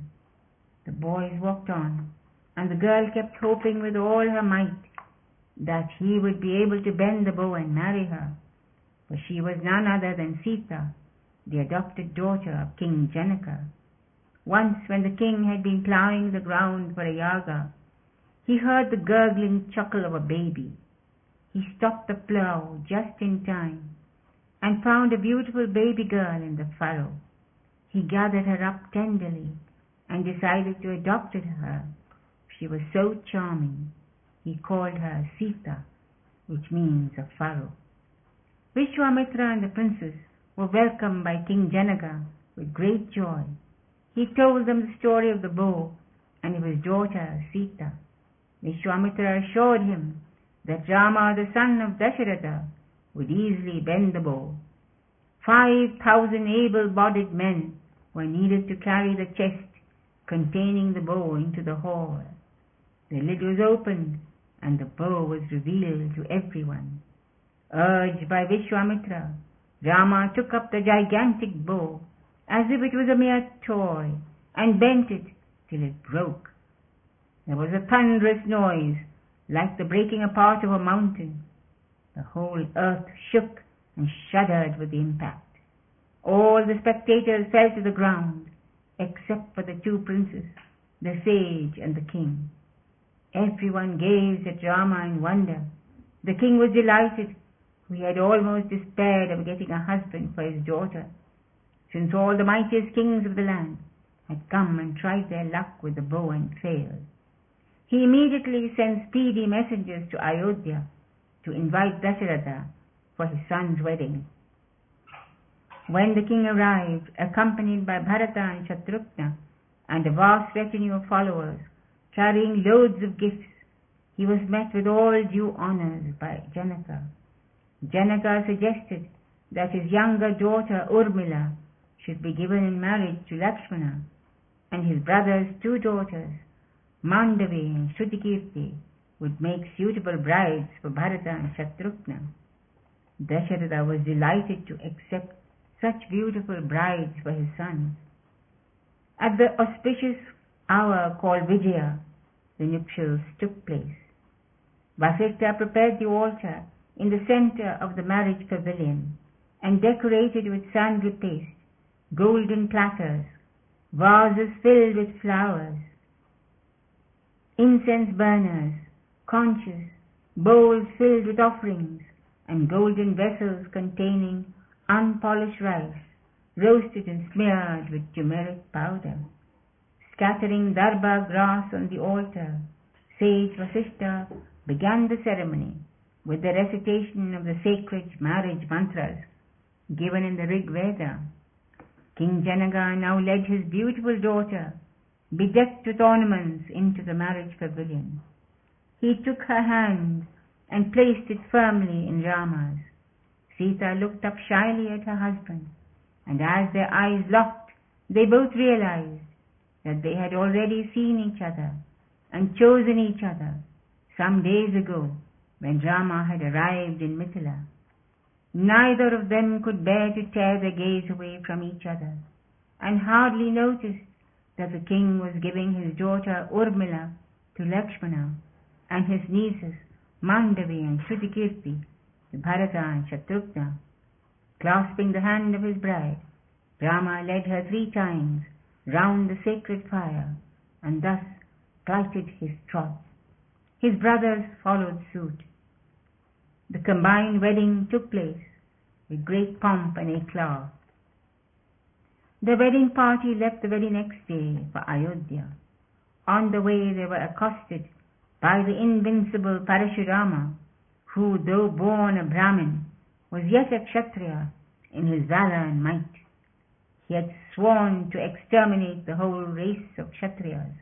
The 0.86 0.92
boys 0.92 1.32
walked 1.40 1.70
on, 1.70 2.12
and 2.56 2.70
the 2.70 2.74
girl 2.74 3.10
kept 3.12 3.36
hoping 3.40 3.80
with 3.82 3.96
all 3.96 4.28
her 4.28 4.42
might 4.42 4.72
that 5.56 5.88
he 5.98 6.18
would 6.18 6.40
be 6.40 6.62
able 6.62 6.82
to 6.82 6.92
bend 6.92 7.26
the 7.26 7.32
bow 7.32 7.54
and 7.54 7.74
marry 7.74 8.06
her, 8.06 8.32
for 9.08 9.16
she 9.28 9.40
was 9.40 9.56
none 9.62 9.86
other 9.86 10.14
than 10.16 10.40
Sita, 10.42 10.92
the 11.46 11.60
adopted 11.60 12.14
daughter 12.14 12.52
of 12.52 12.76
King 12.76 13.10
Janaka. 13.12 13.64
Once, 14.44 14.76
when 14.88 15.02
the 15.02 15.16
king 15.16 15.44
had 15.44 15.62
been 15.62 15.82
plowing 15.84 16.32
the 16.32 16.40
ground 16.40 16.94
for 16.94 17.02
a 17.02 17.12
yaga, 17.12 17.72
he 18.46 18.58
heard 18.58 18.90
the 18.90 18.96
gurgling 18.96 19.70
chuckle 19.74 20.04
of 20.04 20.14
a 20.14 20.20
baby. 20.20 20.72
He 21.52 21.62
stopped 21.76 22.08
the 22.08 22.14
plow 22.14 22.78
just 22.88 23.20
in 23.20 23.44
time 23.44 23.96
and 24.60 24.82
found 24.82 25.12
a 25.12 25.18
beautiful 25.18 25.66
baby 25.66 26.04
girl 26.04 26.42
in 26.42 26.56
the 26.56 26.66
furrow. 26.78 27.12
He 27.88 28.02
gathered 28.02 28.46
her 28.46 28.64
up 28.64 28.92
tenderly 28.92 29.52
and 30.08 30.24
decided 30.24 30.82
to 30.82 30.92
adopt 30.92 31.34
her. 31.34 31.84
She 32.58 32.66
was 32.66 32.80
so 32.92 33.16
charming. 33.30 33.92
He 34.42 34.56
called 34.56 34.98
her 34.98 35.30
Sita, 35.38 35.84
which 36.46 36.70
means 36.70 37.12
a 37.16 37.26
furrow. 37.38 37.72
Vishwamitra 38.74 39.52
and 39.52 39.62
the 39.62 39.68
princess 39.68 40.14
were 40.56 40.66
welcomed 40.66 41.24
by 41.24 41.44
King 41.46 41.70
Janaka 41.72 42.22
with 42.56 42.72
great 42.72 43.10
joy. 43.10 43.42
He 44.14 44.26
told 44.36 44.66
them 44.66 44.80
the 44.80 44.98
story 44.98 45.30
of 45.30 45.42
the 45.42 45.48
bow 45.48 45.92
and 46.42 46.56
of 46.56 46.62
his 46.62 46.78
daughter 46.84 47.44
Sita. 47.52 47.92
Vishwamitra 48.62 49.42
assured 49.44 49.82
him 49.82 50.20
that 50.66 50.88
Rama, 50.88 51.34
the 51.36 51.50
son 51.52 51.80
of 51.80 51.98
Dasharatha, 51.98 52.64
would 53.14 53.30
easily 53.30 53.80
bend 53.80 54.14
the 54.14 54.20
bow. 54.20 54.54
Five 55.44 55.98
thousand 56.02 56.48
able-bodied 56.48 57.32
men 57.32 57.78
were 58.14 58.24
needed 58.24 58.68
to 58.68 58.76
carry 58.76 59.14
the 59.14 59.26
chest 59.36 59.68
containing 60.26 60.94
the 60.94 61.00
bow 61.00 61.34
into 61.34 61.62
the 61.62 61.74
hall. 61.74 62.22
The 63.10 63.20
lid 63.20 63.42
was 63.42 63.58
opened 63.60 64.18
and 64.62 64.78
the 64.78 64.86
bow 64.86 65.24
was 65.24 65.42
revealed 65.50 66.14
to 66.14 66.24
everyone. 66.30 67.02
Urged 67.72 68.28
by 68.28 68.46
Vishwamitra, 68.46 69.34
Rama 69.84 70.32
took 70.34 70.54
up 70.54 70.70
the 70.70 70.80
gigantic 70.80 71.54
bow 71.66 72.00
as 72.48 72.66
if 72.70 72.80
it 72.82 72.96
was 72.96 73.08
a 73.08 73.16
mere 73.16 73.48
toy 73.66 74.10
and 74.54 74.80
bent 74.80 75.10
it 75.10 75.24
till 75.68 75.82
it 75.82 76.02
broke. 76.02 76.50
There 77.46 77.56
was 77.56 77.70
a 77.74 77.86
thunderous 77.86 78.46
noise 78.46 78.96
like 79.48 79.76
the 79.76 79.84
breaking 79.84 80.22
apart 80.22 80.64
of 80.64 80.70
a 80.72 80.78
mountain. 80.78 81.42
The 82.16 82.22
whole 82.22 82.64
earth 82.76 83.04
shook 83.30 83.60
and 83.96 84.08
shuddered 84.30 84.78
with 84.78 84.90
the 84.90 84.98
impact. 84.98 85.40
All 86.22 86.64
the 86.66 86.78
spectators 86.80 87.46
fell 87.52 87.68
to 87.76 87.82
the 87.82 87.94
ground, 87.94 88.46
except 88.98 89.54
for 89.54 89.62
the 89.62 89.78
two 89.84 89.98
princes, 90.06 90.44
the 91.02 91.20
sage 91.24 91.78
and 91.82 91.94
the 91.94 92.06
king. 92.10 92.48
Everyone 93.34 93.98
gazed 93.98 94.46
at 94.46 94.66
Rama 94.66 95.04
in 95.06 95.20
wonder. 95.20 95.60
The 96.22 96.34
king 96.34 96.56
was 96.58 96.72
delighted. 96.72 97.36
He 97.92 98.02
had 98.02 98.18
almost 98.18 98.68
despaired 98.68 99.30
of 99.30 99.44
getting 99.44 99.70
a 99.70 99.82
husband 99.82 100.34
for 100.34 100.42
his 100.42 100.64
daughter, 100.64 101.06
since 101.92 102.14
all 102.14 102.36
the 102.36 102.44
mightiest 102.44 102.94
kings 102.94 103.26
of 103.26 103.36
the 103.36 103.42
land 103.42 103.78
had 104.28 104.48
come 104.48 104.78
and 104.78 104.96
tried 104.96 105.28
their 105.28 105.44
luck 105.44 105.82
with 105.82 105.94
the 105.94 106.02
bow 106.02 106.30
and 106.30 106.58
failed. 106.60 107.04
He 107.86 108.04
immediately 108.04 108.72
sent 108.74 109.08
speedy 109.08 109.46
messengers 109.46 110.08
to 110.10 110.24
Ayodhya 110.24 110.86
to 111.44 111.52
invite 111.52 112.00
Dasharatha 112.00 112.64
for 113.16 113.26
his 113.26 113.38
son's 113.48 113.82
wedding. 113.82 114.26
When 115.86 116.14
the 116.14 116.22
king 116.22 116.46
arrived, 116.46 117.10
accompanied 117.18 117.84
by 117.84 117.98
Bharata 117.98 118.40
and 118.40 118.66
Shatrughna 118.66 119.36
and 119.88 120.06
a 120.06 120.10
vast 120.10 120.56
retinue 120.56 120.94
of 120.94 121.04
followers, 121.06 121.60
carrying 122.14 122.64
loads 122.64 123.02
of 123.02 123.18
gifts, 123.18 123.44
he 124.16 124.24
was 124.24 124.40
met 124.48 124.74
with 124.74 124.86
all 124.86 125.22
due 125.30 125.54
honors 125.58 126.14
by 126.18 126.42
Janaka. 126.54 127.02
Janaka 127.92 128.44
suggested 128.46 129.08
that 129.52 129.70
his 129.70 129.90
younger 129.90 130.30
daughter 130.32 130.86
Urmila 130.90 131.52
should 132.04 132.22
be 132.22 132.32
given 132.32 132.64
in 132.64 132.80
marriage 132.80 133.18
to 133.28 133.36
Lakshmana, 133.36 134.00
and 134.72 134.86
his 134.86 135.02
brother's 135.02 135.48
two 135.62 135.78
daughters, 135.78 136.30
Mandavi 137.04 137.74
and 137.74 137.90
Shrutikirti, 137.96 138.74
would 139.20 139.40
make 139.40 139.62
suitable 139.76 140.16
brides 140.18 140.68
for 140.80 140.90
Bharata 140.90 141.30
and 141.30 141.54
Shatrughna. 141.56 142.20
Dasharatha 143.22 143.86
was 143.86 144.00
delighted 144.04 144.66
to 144.66 144.74
accept 144.74 145.36
such 145.80 146.08
beautiful 146.10 146.60
brides 146.62 147.14
for 147.22 147.32
his 147.32 147.48
sons. 147.56 147.92
At 149.20 149.36
the 149.38 149.54
auspicious 149.60 150.20
hour 150.68 151.16
called 151.20 151.46
Vijaya, 151.48 151.98
the 152.58 152.64
nuptials 152.64 153.20
took 153.38 153.66
place. 153.66 153.96
Vasishtha 154.98 155.56
prepared 155.56 155.98
the 155.98 156.06
altar 156.06 156.64
in 156.96 157.10
the 157.10 157.24
center 157.26 157.76
of 157.80 157.96
the 157.96 158.02
marriage 158.02 158.48
pavilion 158.48 159.18
and 159.62 159.82
decorated 159.82 160.48
with 160.48 160.72
sandal 160.72 161.10
paste, 161.12 161.50
golden 162.14 162.68
platters, 162.68 163.24
vases 163.92 164.52
filled 164.62 164.96
with 164.96 165.20
flowers, 165.20 165.78
incense 167.58 168.16
burners, 168.16 168.74
conches, 169.26 169.88
bowls 170.36 170.86
filled 170.98 171.26
with 171.26 171.40
offerings, 171.40 172.02
and 172.48 172.68
golden 172.68 173.16
vessels 173.16 173.66
containing 173.72 174.44
unpolished 174.88 175.60
rice, 175.60 176.02
roasted 176.56 177.06
and 177.06 177.28
smeared 177.32 177.90
with 177.90 178.02
turmeric 178.14 178.60
powder. 178.72 179.18
Scattering 180.12 180.74
darba 180.74 181.26
grass 181.26 181.72
on 181.72 181.88
the 181.88 181.98
altar, 181.98 182.60
sage 183.18 183.56
Vasishtha 183.58 184.28
began 184.66 185.08
the 185.08 185.16
ceremony 185.24 185.74
with 186.26 186.40
the 186.42 186.52
recitation 186.52 187.34
of 187.34 187.44
the 187.44 187.56
sacred 187.62 188.10
marriage 188.20 188.68
mantras 188.70 189.18
given 189.94 190.24
in 190.24 190.36
the 190.36 190.46
Rig 190.46 190.70
Veda. 190.70 191.20
King 192.16 192.42
Janaka 192.44 192.96
now 192.96 193.18
led 193.20 193.44
his 193.44 193.68
beautiful 193.70 194.18
daughter, 194.20 194.72
bedecked 195.36 195.86
with 195.86 196.00
ornaments, 196.00 196.64
into 196.72 197.02
the 197.02 197.12
marriage 197.12 197.52
pavilion. 197.58 198.20
He 199.00 199.16
took 199.24 199.38
her 199.46 199.62
hand 199.62 200.26
and 200.70 200.92
placed 200.92 201.28
it 201.28 201.38
firmly 201.50 202.08
in 202.08 202.22
Rama's. 202.22 202.78
Sita 203.58 203.94
looked 204.00 204.24
up 204.24 204.36
shyly 204.48 204.88
at 204.88 205.04
her 205.04 205.16
husband, 205.16 205.68
and 206.26 206.40
as 206.40 206.72
their 206.72 206.92
eyes 206.92 207.24
locked, 207.28 207.72
they 208.08 208.24
both 208.24 208.54
realized 208.54 209.20
that 209.84 210.02
they 210.02 210.14
had 210.14 210.32
already 210.32 210.90
seen 210.94 211.20
each 211.20 211.42
other 211.42 211.72
and 212.32 212.56
chosen 212.56 212.98
each 212.98 213.22
other 213.22 213.54
some 214.16 214.42
days 214.42 214.74
ago 214.74 215.14
when 215.64 215.80
Rama 215.80 216.26
had 216.30 216.42
arrived 216.42 217.00
in 217.00 217.16
Mithila. 217.16 217.64
Neither 218.52 219.14
of 219.16 219.30
them 219.30 219.62
could 219.62 219.82
bear 219.82 220.12
to 220.14 220.30
tear 220.34 220.60
their 220.60 220.76
gaze 220.76 221.08
away 221.10 221.40
from 221.46 221.62
each 221.62 221.86
other, 221.86 222.12
and 222.82 223.00
hardly 223.00 223.50
noticed 223.50 224.04
that 224.58 224.72
the 224.72 224.84
king 224.86 225.18
was 225.18 225.32
giving 225.40 225.72
his 225.72 225.96
daughter 225.96 226.46
Urmila 226.52 227.12
to 227.56 227.64
Lakshmana 227.64 228.34
and 228.90 229.06
his 229.06 229.22
nieces 229.30 229.72
Mandavi 230.22 230.84
and 230.84 231.00
Shrutikirti 231.00 231.80
to 232.30 232.36
Bharata 232.36 232.84
and 232.84 233.08
Shatrughna. 233.08 233.72
Clasping 234.60 235.12
the 235.12 235.20
hand 235.22 235.54
of 235.54 235.62
his 235.62 235.78
bride, 235.78 236.20
Rama 236.82 237.24
led 237.26 237.46
her 237.46 237.66
three 237.70 237.90
times 237.90 238.42
round 238.86 239.30
the 239.30 239.38
sacred 239.42 239.88
fire 239.90 240.36
and 240.82 241.00
thus 241.00 241.24
plighted 241.86 242.28
his 242.38 242.50
troth. 242.68 242.98
His 243.78 243.94
brothers 243.96 244.44
followed 244.62 245.00
suit. 245.12 245.40
The 246.70 246.78
combined 246.78 247.40
wedding 247.40 247.88
took 247.90 248.10
place 248.10 248.40
with 249.08 249.24
great 249.24 249.60
pomp 249.60 249.96
and 249.96 250.10
eclat. 250.10 250.70
The 252.42 252.56
wedding 252.56 252.90
party 252.94 253.34
left 253.34 253.62
the 253.62 253.68
very 253.68 253.90
next 253.90 254.26
day 254.26 254.58
for 254.72 254.82
Ayodhya. 254.88 255.46
On 256.26 256.50
the 256.50 256.62
way 256.62 256.92
they 256.92 257.06
were 257.06 257.16
accosted 257.16 257.88
by 258.40 258.62
the 258.62 258.76
invincible 258.76 259.60
Parashurama, 259.60 260.54
who, 261.04 261.38
though 261.38 261.68
born 261.68 262.18
a 262.18 262.24
Brahmin, 262.24 262.86
was 263.30 263.44
yet 263.44 263.72
a 263.72 263.84
Kshatriya 263.84 264.52
in 264.92 265.06
his 265.06 265.28
valor 265.28 265.68
and 265.68 265.82
might. 265.82 266.14
He 267.08 267.14
had 267.14 267.34
sworn 267.54 268.10
to 268.10 268.24
exterminate 268.24 269.06
the 269.06 269.16
whole 269.16 269.44
race 269.44 269.98
of 269.98 270.10
Kshatriyas, 270.12 270.72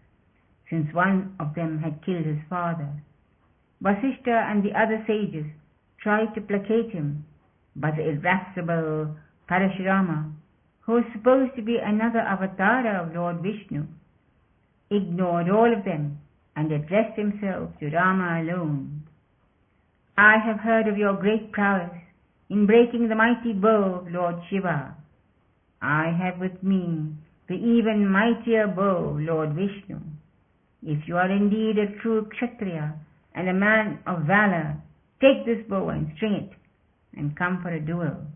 since 0.70 0.92
one 0.94 1.34
of 1.38 1.54
them 1.54 1.78
had 1.78 2.04
killed 2.04 2.24
his 2.24 2.42
father. 2.48 2.88
Vasishtha 3.82 4.50
and 4.50 4.62
the 4.62 4.78
other 4.78 5.04
sages 5.06 5.46
tried 6.02 6.34
to 6.34 6.40
placate 6.40 6.90
him, 6.90 7.24
but 7.76 7.96
the 7.96 8.08
irascible 8.08 9.16
Parashurama, 9.48 10.32
who 10.80 10.92
was 10.92 11.04
supposed 11.12 11.54
to 11.56 11.62
be 11.62 11.78
another 11.82 12.18
avatar 12.18 13.02
of 13.02 13.14
Lord 13.14 13.40
Vishnu, 13.42 13.86
ignored 14.90 15.48
all 15.48 15.72
of 15.72 15.84
them 15.84 16.18
and 16.56 16.70
addressed 16.70 17.16
himself 17.16 17.70
to 17.80 17.90
Rama 17.90 18.42
alone. 18.42 19.02
I 20.16 20.36
have 20.44 20.60
heard 20.60 20.88
of 20.88 20.98
your 20.98 21.14
great 21.14 21.52
prowess 21.52 21.92
in 22.50 22.66
breaking 22.66 23.08
the 23.08 23.14
mighty 23.14 23.52
bow 23.54 24.00
of 24.00 24.12
Lord 24.12 24.36
Shiva. 24.50 24.94
I 25.80 26.10
have 26.10 26.38
with 26.38 26.62
me 26.62 27.14
the 27.48 27.54
even 27.54 28.08
mightier 28.08 28.66
bow 28.66 29.16
Lord 29.18 29.54
Vishnu. 29.54 29.98
If 30.82 31.08
you 31.08 31.16
are 31.16 31.30
indeed 31.30 31.78
a 31.78 31.98
true 32.00 32.28
Kshatriya 32.30 32.94
and 33.34 33.48
a 33.48 33.54
man 33.54 34.00
of 34.06 34.24
valor, 34.24 34.76
take 35.22 35.46
this 35.46 35.64
bow 35.68 35.88
and 35.90 36.12
string 36.16 36.34
it, 36.34 36.50
and 37.16 37.36
come 37.38 37.62
for 37.62 37.70
a 37.70 37.80
duel. 37.80 38.26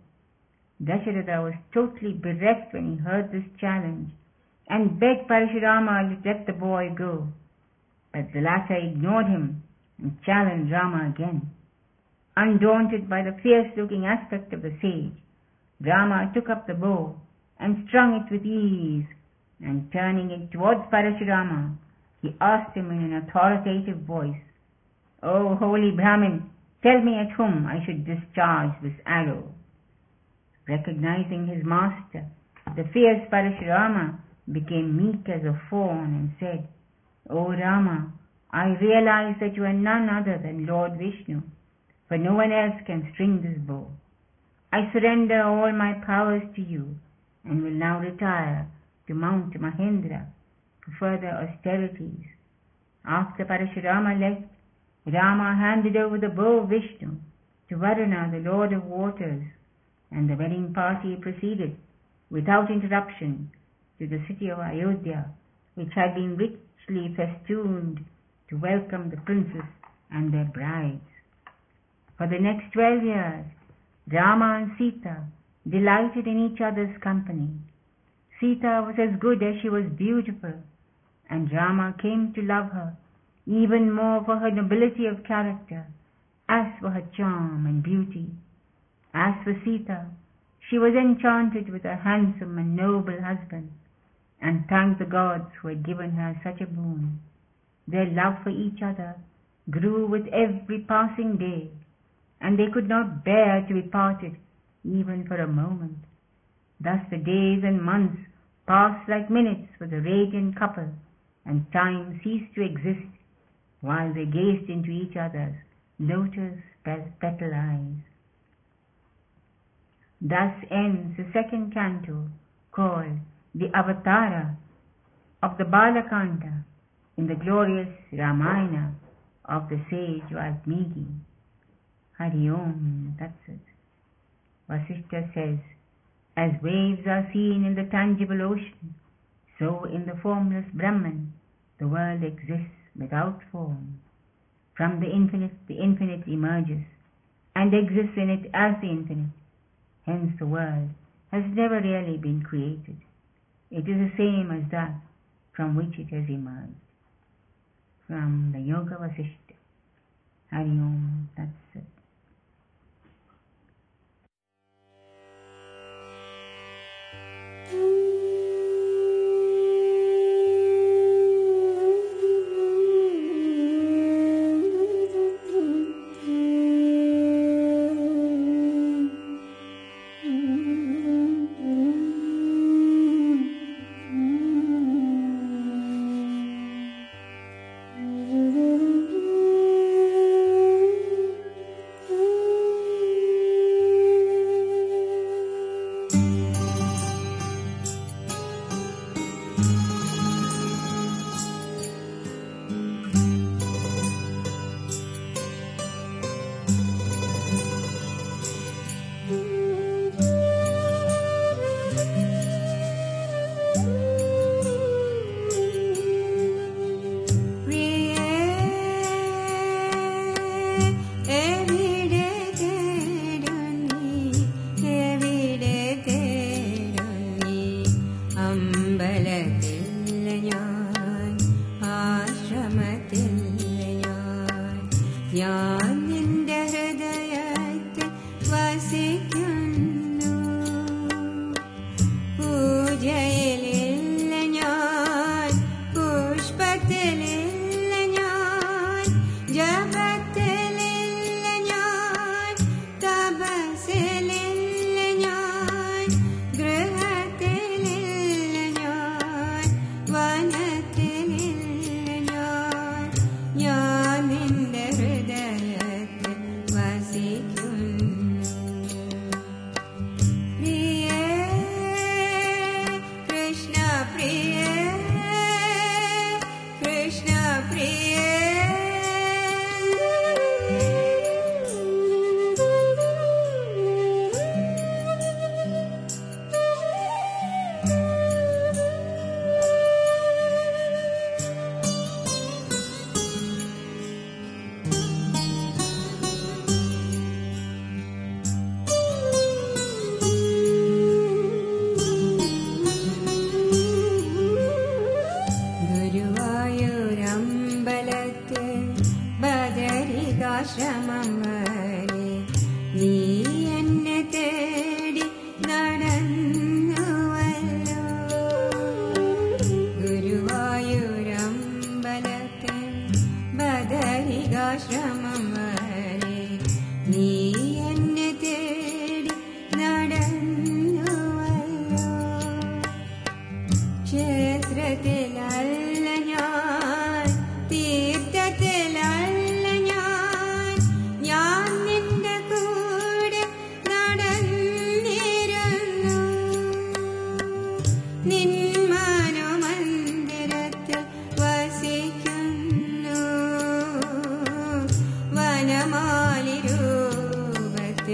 Dasharatha 0.83 1.43
was 1.43 1.55
totally 1.75 2.13
bereft 2.13 2.73
when 2.73 2.97
he 2.97 3.03
heard 3.03 3.33
this 3.33 3.45
challenge, 3.61 4.11
and 4.69 5.01
begged 5.01 5.29
Parashurama 5.29 6.23
to 6.23 6.29
let 6.29 6.47
the 6.47 6.53
boy 6.53 6.95
go. 6.97 7.27
But 8.13 8.33
the 8.33 8.41
latter 8.41 8.77
ignored 8.77 9.27
him 9.27 9.63
and 9.99 10.17
challenged 10.25 10.71
Rama 10.71 11.13
again. 11.13 11.51
Undaunted 12.37 13.09
by 13.09 13.23
the 13.23 13.37
fierce-looking 13.43 14.07
aspect 14.07 14.53
of 14.53 14.63
the 14.63 14.77
sage, 14.81 15.19
Rama 15.81 16.31
took 16.35 16.49
up 16.49 16.67
the 16.67 16.75
bow 16.75 17.17
and 17.59 17.87
strung 17.89 18.23
it 18.23 18.33
with 18.33 18.45
ease, 18.45 19.07
and 19.61 19.91
turning 19.93 20.31
it 20.31 20.53
towards 20.53 20.83
Parashurama, 20.93 21.75
he 22.23 22.37
asked 22.41 22.77
him 22.77 22.91
in 22.91 23.13
an 23.13 23.27
authoritative 23.27 24.03
voice, 24.03 24.37
O 25.23 25.57
holy 25.57 25.91
Brahmin, 25.93 26.51
tell 26.83 27.01
me 27.01 27.19
at 27.19 27.37
whom 27.37 27.67
I 27.67 27.85
should 27.85 28.07
discharge 28.07 28.73
this 28.83 28.99
arrow. 29.07 29.55
Recognizing 30.69 31.47
his 31.47 31.65
master, 31.65 32.27
the 32.77 32.85
fierce 32.93 33.29
Parashurama 33.31 34.19
became 34.53 34.97
meek 34.97 35.29
as 35.29 35.45
a 35.45 35.61
fawn 35.71 36.15
and 36.15 36.31
said, 36.41 36.69
O 37.31 37.51
Rama, 37.51 38.13
I 38.51 38.77
realize 38.81 39.37
that 39.41 39.57
you 39.57 39.65
are 39.65 39.73
none 39.73 40.09
other 40.09 40.39
than 40.43 40.67
Lord 40.67 40.93
Vishnu, 40.99 41.43
for 42.09 42.19
no 42.19 42.35
one 42.35 42.53
else 42.53 42.81
can 42.87 43.11
string 43.15 43.43
this 43.43 43.59
bow. 43.67 43.91
I 44.73 44.91
surrender 44.93 45.43
all 45.43 45.73
my 45.73 45.95
powers 46.05 46.43
to 46.55 46.63
you 46.63 46.97
and 47.45 47.63
will 47.63 47.71
now 47.71 48.01
retire 48.01 48.69
to 49.07 49.15
Mount 49.15 49.55
Mahendra 49.55 50.27
for 50.85 50.93
further 50.99 51.29
austerities. 51.29 52.27
After 53.05 53.45
Parashurama 53.45 54.21
left, 54.21 54.51
Rama 55.07 55.55
handed 55.55 55.97
over 55.97 56.19
the 56.19 56.29
bow 56.29 56.63
of 56.63 56.69
Vishnu 56.69 57.13
to 57.69 57.77
Varuna, 57.77 58.29
the 58.33 58.51
Lord 58.51 58.73
of 58.73 58.85
Waters, 58.85 59.45
and 60.11 60.29
the 60.29 60.35
wedding 60.35 60.73
party 60.75 61.15
proceeded 61.15 61.77
without 62.29 62.73
interruption 62.73 63.51
to 64.01 64.09
the 64.09 64.21
city 64.27 64.49
of 64.49 64.59
Ayodhya, 64.59 65.31
which 65.77 65.93
had 65.95 66.15
been 66.17 66.37
richly 66.37 67.15
festooned 67.15 68.05
to 68.49 68.57
welcome 68.57 69.11
the 69.11 69.17
princes 69.19 69.63
and 70.11 70.35
their 70.35 70.51
brides. 70.53 71.01
For 72.19 72.27
the 72.27 72.41
next 72.41 72.73
twelve 72.73 73.05
years, 73.05 73.47
Rama 74.11 74.63
and 74.63 74.73
Sita 74.77 75.23
delighted 75.69 76.27
in 76.27 76.51
each 76.51 76.61
other's 76.61 76.97
company. 77.01 77.51
Sita 78.41 78.83
was 78.85 78.97
as 78.99 79.21
good 79.21 79.41
as 79.43 79.61
she 79.63 79.69
was 79.69 79.85
beautiful, 79.97 80.55
and 81.31 81.53
Rama 81.53 81.95
came 82.03 82.33
to 82.35 82.43
love 82.43 82.71
her 82.73 82.97
even 83.47 83.93
more 83.93 84.25
for 84.25 84.39
her 84.39 84.51
nobility 84.51 85.07
of 85.07 85.25
character, 85.25 85.87
as 86.49 86.67
for 86.81 86.91
her 86.91 87.07
charm 87.17 87.67
and 87.67 87.83
beauty. 87.83 88.27
As 89.15 89.35
for 89.45 89.55
Sita, 89.65 90.07
she 90.69 90.79
was 90.79 90.95
enchanted 90.95 91.71
with 91.71 91.85
her 91.85 91.97
handsome 91.97 92.59
and 92.59 92.75
noble 92.77 93.23
husband, 93.23 93.71
and 94.41 94.67
thanked 94.69 94.99
the 94.99 95.07
gods 95.07 95.51
who 95.61 95.69
had 95.69 95.87
given 95.87 96.11
her 96.13 96.39
such 96.43 96.61
a 96.61 96.67
boon. 96.67 97.21
Their 97.87 98.07
love 98.07 98.43
for 98.43 98.51
each 98.51 98.83
other 98.83 99.15
grew 99.71 100.07
with 100.07 100.27
every 100.29 100.81
passing 100.81 101.37
day, 101.37 101.71
and 102.41 102.59
they 102.59 102.71
could 102.73 102.89
not 102.89 103.25
bear 103.25 103.65
to 103.67 103.75
be 103.75 103.83
parted 103.83 104.37
even 104.85 105.27
for 105.27 105.37
a 105.37 105.47
moment. 105.47 105.99
Thus 106.81 107.01
the 107.11 107.17
days 107.17 107.63
and 107.65 107.83
months 107.83 108.19
passed 108.67 109.09
like 109.09 109.31
minutes 109.31 109.69
for 109.79 109.87
the 109.87 110.01
radiant 110.01 110.57
couple, 110.57 110.89
and 111.45 111.73
time 111.73 112.21
ceased 112.23 112.55
to 112.57 112.63
exist 112.63 113.07
while 113.81 114.13
they 114.13 114.25
gazed 114.25 114.69
into 114.69 114.91
each 114.91 115.17
other's 115.17 115.55
lotus 115.99 116.59
petal 116.85 117.53
eyes. 117.55 118.03
Thus 120.21 120.55
ends 120.71 121.17
the 121.17 121.27
second 121.33 121.75
canto 121.75 122.29
called 122.73 123.19
the 123.55 123.69
Avatara 123.69 124.57
of 125.43 125.59
the 125.59 125.65
Balakanda 125.65 126.65
in 127.17 127.27
the 127.27 127.35
glorious 127.35 127.89
Ramayana 128.13 128.95
of 129.45 129.69
the 129.69 129.81
sage 129.91 130.31
Valmiki. 130.33 131.07
Hari 132.19 132.49
Om, 132.49 133.17
it. 133.21 133.61
Vasishtha 134.69 135.33
says, 135.35 135.59
as 136.37 136.51
waves 136.63 137.07
are 137.07 137.29
seen 137.33 137.65
in 137.65 137.75
the 137.75 137.89
tangible 137.91 138.43
ocean, 138.43 138.95
so 139.59 139.85
in 139.85 140.07
the 140.07 140.19
formless 140.23 140.67
Brahman 140.75 141.33
the 141.79 141.89
world 141.89 142.23
exists 142.23 142.76
without 142.99 143.41
form. 143.53 144.01
From 144.77 145.01
the 145.01 145.11
infinite, 145.11 145.53
the 145.69 145.79
infinite 145.79 146.27
emerges 146.27 146.85
and 147.55 147.73
exists 147.73 148.17
in 148.17 148.29
it 148.31 148.51
as 148.53 148.75
the 148.81 148.89
infinite. 148.89 149.33
Hence 150.05 150.33
the 150.39 150.47
world 150.47 150.91
has 151.33 151.43
never 151.49 151.81
really 151.81 152.19
been 152.19 152.43
created. 152.43 152.97
It 153.71 153.89
is 153.89 153.99
the 153.99 154.13
same 154.17 154.51
as 154.53 154.71
that 154.71 154.95
from 155.55 155.75
which 155.75 155.99
it 155.99 156.15
has 156.15 156.29
emerged. 156.29 156.75
From 158.07 158.53
the 158.55 158.61
Yoga 158.61 158.97
Vasishta. 158.97 159.55
Hari 160.51 160.69
Om, 160.69 161.29
that's 161.37 161.51
it. 161.75 161.83
Mm. 167.73 168.16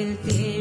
el 0.02 0.16
tiempo. 0.18 0.51